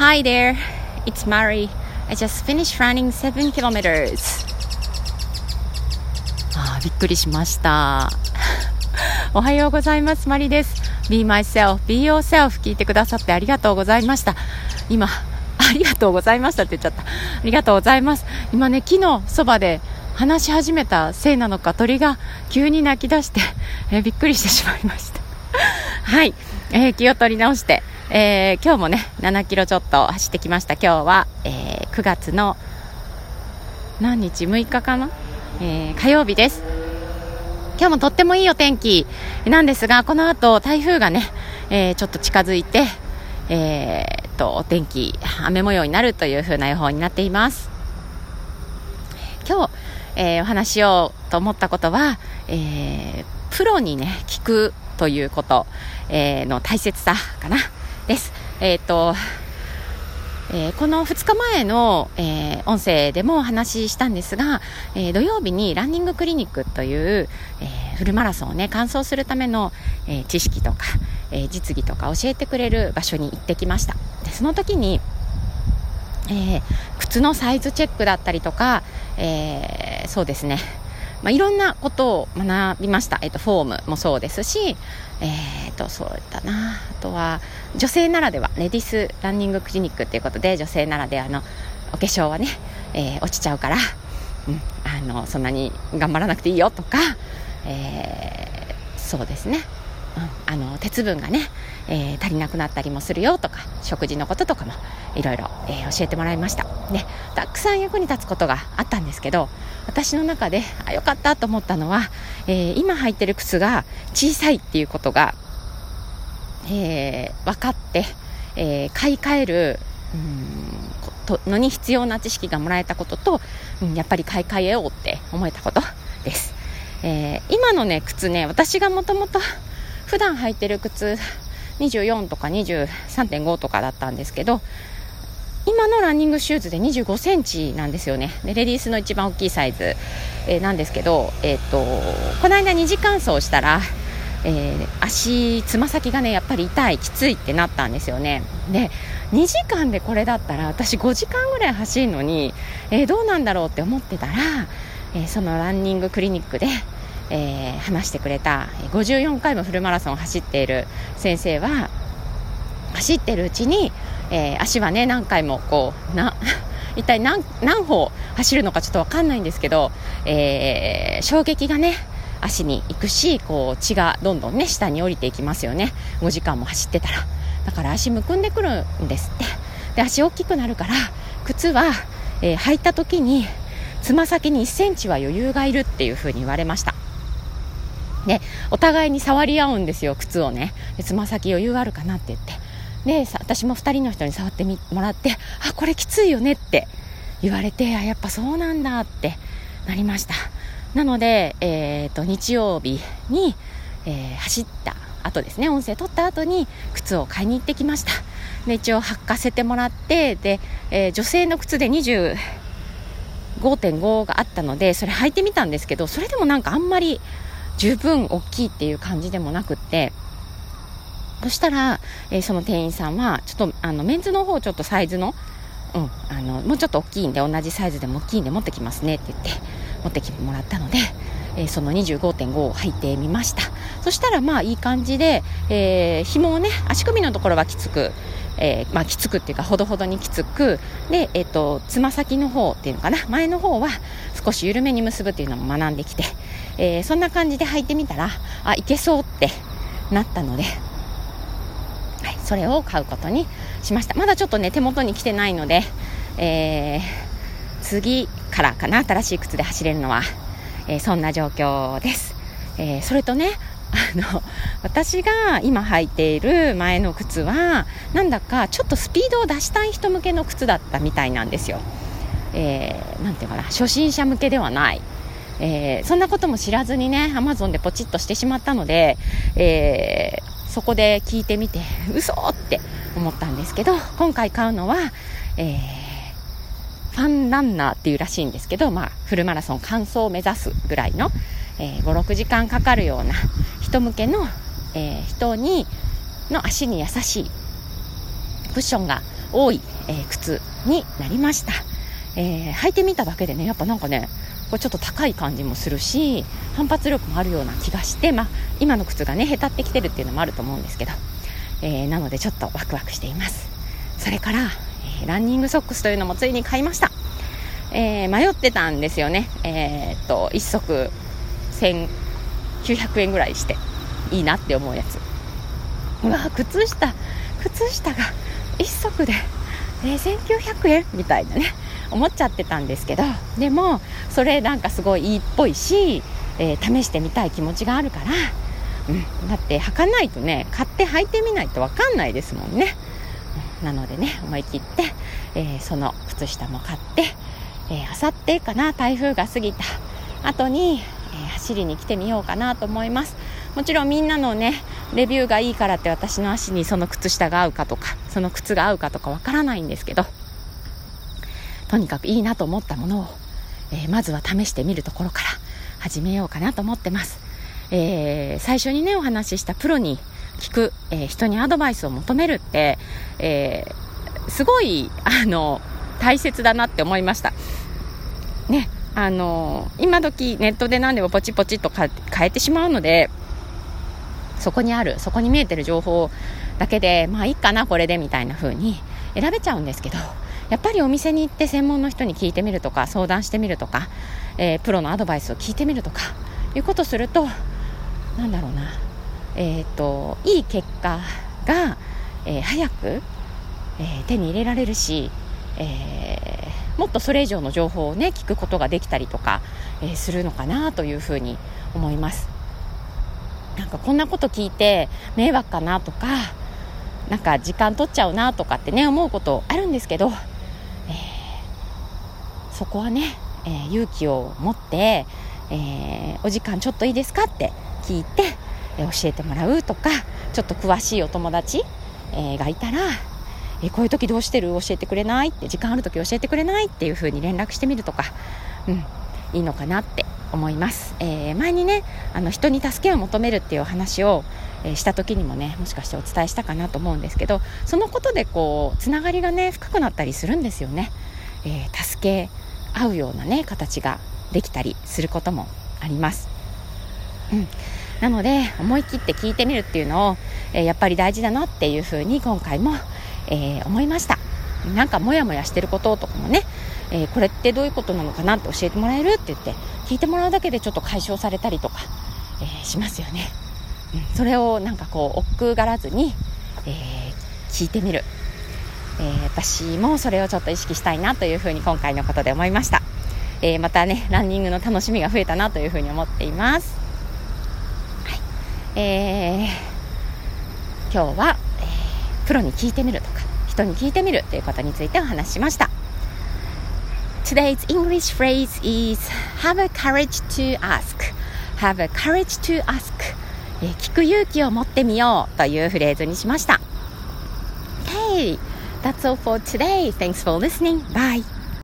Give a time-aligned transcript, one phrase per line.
[0.00, 0.56] Hi there,
[1.04, 1.68] it's Mari.
[2.08, 4.46] I just finished running 7 kilometers.
[6.56, 8.08] あーびっくりしました。
[9.34, 10.26] おはようございます。
[10.26, 10.80] マリです。
[11.10, 14.36] Be myself, be yourself 聞いてくださってありがとうございました。
[14.88, 17.02] 今、ありがとうございましたって言っちゃった。
[17.02, 17.04] あ
[17.44, 18.24] りがとうございます。
[18.54, 19.82] 今ね、木のそばで
[20.14, 22.16] 話し始めたせいなのか鳥が
[22.48, 23.42] 急に鳴き出して、
[23.90, 25.20] えーびっくりしてしまいました。
[26.16, 26.32] はい、
[26.70, 27.82] えー気を取り直して、
[28.12, 30.74] えー今日もね、7キロちょっと走ってきました。
[30.74, 32.56] 今日は、えー9月の
[34.00, 35.10] 何日 ?6 日かな、
[35.60, 36.60] えー火曜日です。
[37.78, 39.06] 今日もとってもいいお天気
[39.46, 41.22] なんですが、この後台風がね、
[41.70, 42.84] えーちょっと近づいて、
[43.48, 47.70] えーと、お天気、雨模様になるという風な予報になっています。
[49.48, 49.70] 今日、
[50.16, 52.18] えーお話ししようと思ったことは、
[52.48, 53.24] えー
[53.56, 55.66] プロにね、聞くということ、
[56.08, 57.56] えーの大切さかな、
[58.10, 58.32] です。
[58.60, 59.14] えーと、
[60.52, 64.60] えーこの2日前の、えー音声でもお話ししたんですが、
[64.96, 67.28] えー土曜日にランニングクリニックという、
[67.60, 69.70] えフルマラソンをね完走するための、
[70.08, 70.78] え知識とか、
[71.30, 75.00] え実技とか教えてくれる場所に行ってきましたでその時に、
[76.28, 76.62] え
[76.98, 78.82] 靴のサイズチェックだったりとか、
[79.18, 80.58] えそうですね
[81.22, 84.76] まあ、いろんなことを学びました、えっと、フォームもそうですし、
[85.20, 86.76] えー、とそうだな。
[86.76, 87.40] あとは
[87.76, 91.42] 女性ならではレディスランニングクリニックということで女性ならではの
[91.92, 92.46] お化粧はね、
[92.94, 93.76] えー落ちちゃうから、
[94.48, 96.98] うん、あのそんなに頑張らなくていいよとか、
[97.66, 99.58] えーそうですね、
[100.16, 101.40] うん、あの鉄分がね、
[101.88, 104.72] えー足りなくなったりもするよとか食事のこととかも
[105.16, 106.64] いろいろ、えー教えてもらいました。
[106.92, 109.48] でたくさん役に立つことがあったんですけど
[109.90, 112.10] 私の中であよかったと思ったのは、
[112.46, 115.34] えー今履いてる靴が小さいっていうことが、
[116.70, 118.04] えー分かって、
[118.54, 119.78] えー買い替える
[120.14, 123.40] うんとのに必要な知識がもらえたことと、
[123.82, 125.80] うんやっぱり買い替えようって思えたこと
[126.22, 126.54] です、
[127.02, 129.40] えー今のね靴ね私がもともと
[130.06, 131.16] 普段履いてる靴
[131.80, 134.60] 24とか23.5とかだったんですけど
[135.80, 138.28] 今のランニングシューズで25センチなんですよね。
[138.44, 139.96] でレディースの一番大きいサイズ、
[140.46, 141.78] えーなんですけど、えー、と
[142.42, 143.80] この間2時間走したら、
[144.44, 148.42] えー足つま先がねやっぱり痛いきついってなったんですよね。
[148.70, 148.90] で
[149.32, 152.52] 2時間でこれだったら私5時間ぐらい走るのに、
[152.90, 154.34] えーどうなんだろうって思ってたら、
[155.14, 156.66] えそのランニングクリニックで、
[157.30, 160.86] えー話してくれた54回もフルマラソンを走っている
[161.16, 161.88] 先生は
[162.92, 163.92] 走ってるうちに、
[164.30, 166.34] えー足はね何回もこうな
[166.96, 169.92] 一体何何歩走るのかちょっと分かんないんですけど、
[170.24, 171.96] えー衝撃がね
[172.40, 175.92] 足に行くしこう血がどんどんね下に降りていきますよね。
[176.20, 177.26] 5時間も走ってたら。
[177.66, 179.44] だから足むくんでくるんですって。
[179.96, 180.94] で足大きくなるから
[181.44, 181.84] 靴は、
[182.40, 183.46] えー履いた時に
[184.02, 186.94] つま先に1センチは余裕がいるっていう風に言われました。
[188.26, 190.72] でお互いに触り合うんですよ靴をね。
[191.04, 192.54] つま先余裕あるかなって言って。
[193.04, 195.30] でさ私も2人の人に触ってみもらって
[195.68, 196.86] あこれきついよねって
[197.42, 199.36] 言われてあやっぱそうなんだって
[199.86, 200.34] なりました。
[200.94, 203.54] なので、えー、と日曜日に、
[204.06, 208.12] えー走った後ですね音声取った後に靴を買いに行ってきました。
[208.66, 212.36] で一応履かせてもらってで、えー女性の靴で20
[213.60, 217.20] 5.5があったのでそれ履いてみたんですけどそれでもなんかあんまり
[217.76, 220.12] 十分大きいっていう感じでもなくって
[221.42, 225.34] そしたら、えーその店員さんはちょっとあのメンズの方ちょっとサイズの,、
[225.94, 229.50] うん、あのもうちょっと大きいんで同じサイズでも大きいんで持ってきますねって言って
[230.04, 230.98] 持ってきてもらったので、
[231.56, 233.62] えーその25.5を履いてみました。
[234.02, 238.12] そしたらまあいい感じで、えー紐をね足首のところはきつく
[238.62, 240.78] えーまあ、きつくっていうかほどほどにきつく
[241.10, 243.88] で、えっとつま先の方っていうのかな前の方は
[244.44, 246.24] 少し緩めに結ぶっていうのも学んできて、
[246.76, 248.28] えーそんな感じで履いてみたら
[248.64, 249.48] あいけそうって
[250.10, 250.64] なったので、
[252.50, 253.46] それを買うことに
[253.84, 254.14] しました。
[254.14, 255.82] まだちょっとね手元に来てないので、
[256.36, 257.00] えー
[257.82, 260.22] 次からかな新しい靴で走れるのは、
[260.88, 262.34] えーそんな状況です、
[262.76, 263.52] えーそれとね
[263.92, 264.42] あの
[264.82, 271.78] 私が今履いている前の靴はなんだかちょっとスピードを出したい人向けの靴だったみたいなんですよ、
[272.52, 275.00] えーなんていうかな初心者向けではない。
[275.60, 279.16] えーそんなことも知らずにねアマゾンでポチッとしてしまったので、
[279.54, 281.80] えーそこで聞いてみて
[282.14, 282.80] 嘘って
[283.16, 284.96] 思ったんですけど今回買うのは、
[285.56, 286.00] えー
[287.10, 291.30] ファンランナーっていうらしいんですけど、まあ、フルマラソン完走を目指すぐらいの、
[291.78, 293.34] えー56時間かかるような
[293.80, 294.46] 人向けの、
[294.94, 295.86] えー人に
[296.50, 297.50] の足に優しい
[298.72, 301.72] クッションが多い、えー、靴になりました、
[302.36, 304.28] えー、履いてみただけでねやっぱなんかね
[304.70, 306.44] こうちょっと高い感じもするし
[306.76, 308.48] 反発力もあるような気がして、まあ、
[308.78, 311.12] 今の靴がねへたってきてるっていうのもあると思うんですけど、
[311.82, 313.68] えー、なのでちょっとワクワクしています。
[314.18, 314.64] それから、
[315.22, 317.10] えー、ランニングソックスというのもついに買いました、
[317.92, 319.48] え、迷ってたんですよね。
[319.64, 321.10] えっと1足
[321.80, 323.76] 1900円ぐらいして
[324.30, 325.18] いいなって思うやつ。
[326.22, 327.14] うわ靴下
[327.62, 328.16] 靴下が
[328.78, 329.32] 1足で、
[330.04, 331.74] え、1900円みたいなね。
[332.10, 333.22] 思っちゃってたんですけど
[333.58, 336.22] でもそれなんかすごいいいっぽいし、
[336.58, 338.26] えー、試してみたい気持ちがあるから、
[339.08, 342.94] うん、だって履かないとね買って履いてみないと分かんないですもんね、
[343.82, 345.04] なのでね思い切って、
[345.54, 347.24] えー、その靴下も買って
[348.10, 349.84] あさってかな台風が過ぎた。
[350.42, 351.02] 後に、
[351.32, 353.36] えー、走りに来てみようかなと思います。
[353.74, 354.74] もちろんみんなのね
[355.14, 360.24] レビューがいいからって私の足にその靴下が合うかとかその靴が合うかとかわからないんですけど
[361.90, 363.26] とにかくいいなと思ったものを、
[363.92, 365.48] えー、まずは試してみるところから
[365.98, 367.40] 始めようかなと思ってます、
[367.90, 370.18] えー、最初にねお話ししたプロに
[370.60, 372.98] 聞く、えー、人にアドバイスを求めるって、
[373.38, 373.84] え
[374.48, 375.80] すごいあの
[376.20, 377.54] 大切だなって思いました。
[378.68, 382.10] ねあの今時ネットで何でもポチポチと変
[382.42, 383.30] えてしまうので
[384.58, 386.30] そこにあるそこに見えてる情報
[386.78, 389.00] だけでまあいいかなこれでみたいな風に
[389.34, 390.18] 選べちゃうんですけど
[390.70, 394.08] やっぱりお店に行って専門の人に聞いてみるとか相談してみるとか、
[394.56, 396.20] えー、プロのアドバイスを聞いてみるとか
[396.74, 397.46] いうことすると
[398.38, 398.92] なんだろうな、
[399.56, 401.20] えーと、いい結果
[401.66, 401.96] が、
[402.46, 405.30] えー、早く、えー、手に入れられるし、
[405.78, 409.60] えー、もっとそれ以上の情報をね聞くことができたりとか、
[410.02, 411.58] えするのかなというふうに
[411.94, 412.48] 思います。
[413.76, 416.26] なんかこんなこと聞いて迷惑かなとか
[417.30, 420.30] なんか時間取っちゃうなとかってね思うことあるんですけど
[422.80, 423.36] そこはね、
[423.66, 425.26] えー、勇気を持って、
[425.70, 427.72] えー、お時間ちょっといいですかって
[428.04, 428.42] 聞いて、
[428.96, 430.08] えー、教えてもらうとか
[430.54, 431.82] ちょっと詳しいお友達、
[432.32, 433.00] えがいたら、
[433.82, 434.68] えこういう時どうしてる？
[434.68, 435.50] 教えてくれない？
[435.50, 436.86] って時間ある時教えてくれない？
[436.86, 438.24] っていう風に連絡してみるとか、
[438.88, 439.04] うん、
[439.52, 442.02] いいのかなって思います、え前にね
[442.32, 444.42] あの人に助けを求めるっていう話を、
[444.84, 451.12] えした時にもねもしかしてお伝えしたかなと思うんですけどそのことでこうつながりがね深くなったりするんですよね、
[451.66, 452.48] え助け
[452.94, 454.18] 合うようなね形が
[454.52, 455.66] できたりすることも
[456.00, 456.48] あります。
[457.52, 457.68] うん、
[458.20, 460.36] なので思い切って聞いてみるっていうのを、
[460.72, 462.92] えー、やっぱり大事だなっていうふうに今回も、
[463.48, 464.38] えー、思いました。
[464.94, 466.62] なんかモヤモヤしてることとかもね、
[467.10, 469.72] えー、これってどういうことなのかなって教えてもらえるって言って
[470.06, 471.96] 聞いてもらうだけでちょっと解消されたりとか、
[472.62, 473.50] えしますよね、
[474.14, 476.32] うん、それをなんかこう億劫がらずに、
[476.86, 477.32] え
[477.68, 478.24] 聞いてみる。
[479.20, 483.02] えー、私もそれをちょっと意識したいなというふうに今回のことで思いました、
[483.60, 486.96] えー、またねランニングの楽しみが増えたなというふうに思っています、
[488.24, 488.98] はい。
[488.98, 495.90] えー、今日は、え、プロに聞いてみるとか人に聞いてみるということについてお話ししました。
[497.44, 499.20] Today's English phrase is
[499.62, 501.34] have a courage to ask.
[501.78, 503.12] Have a courage to ask.
[503.82, 506.80] え聞く勇気を持ってみようというフレーズにしました。
[508.06, 508.58] Hey!
[509.02, 510.10] That's all for today.
[510.10, 511.00] Thanks for listening.
[511.12, 511.42] Bye.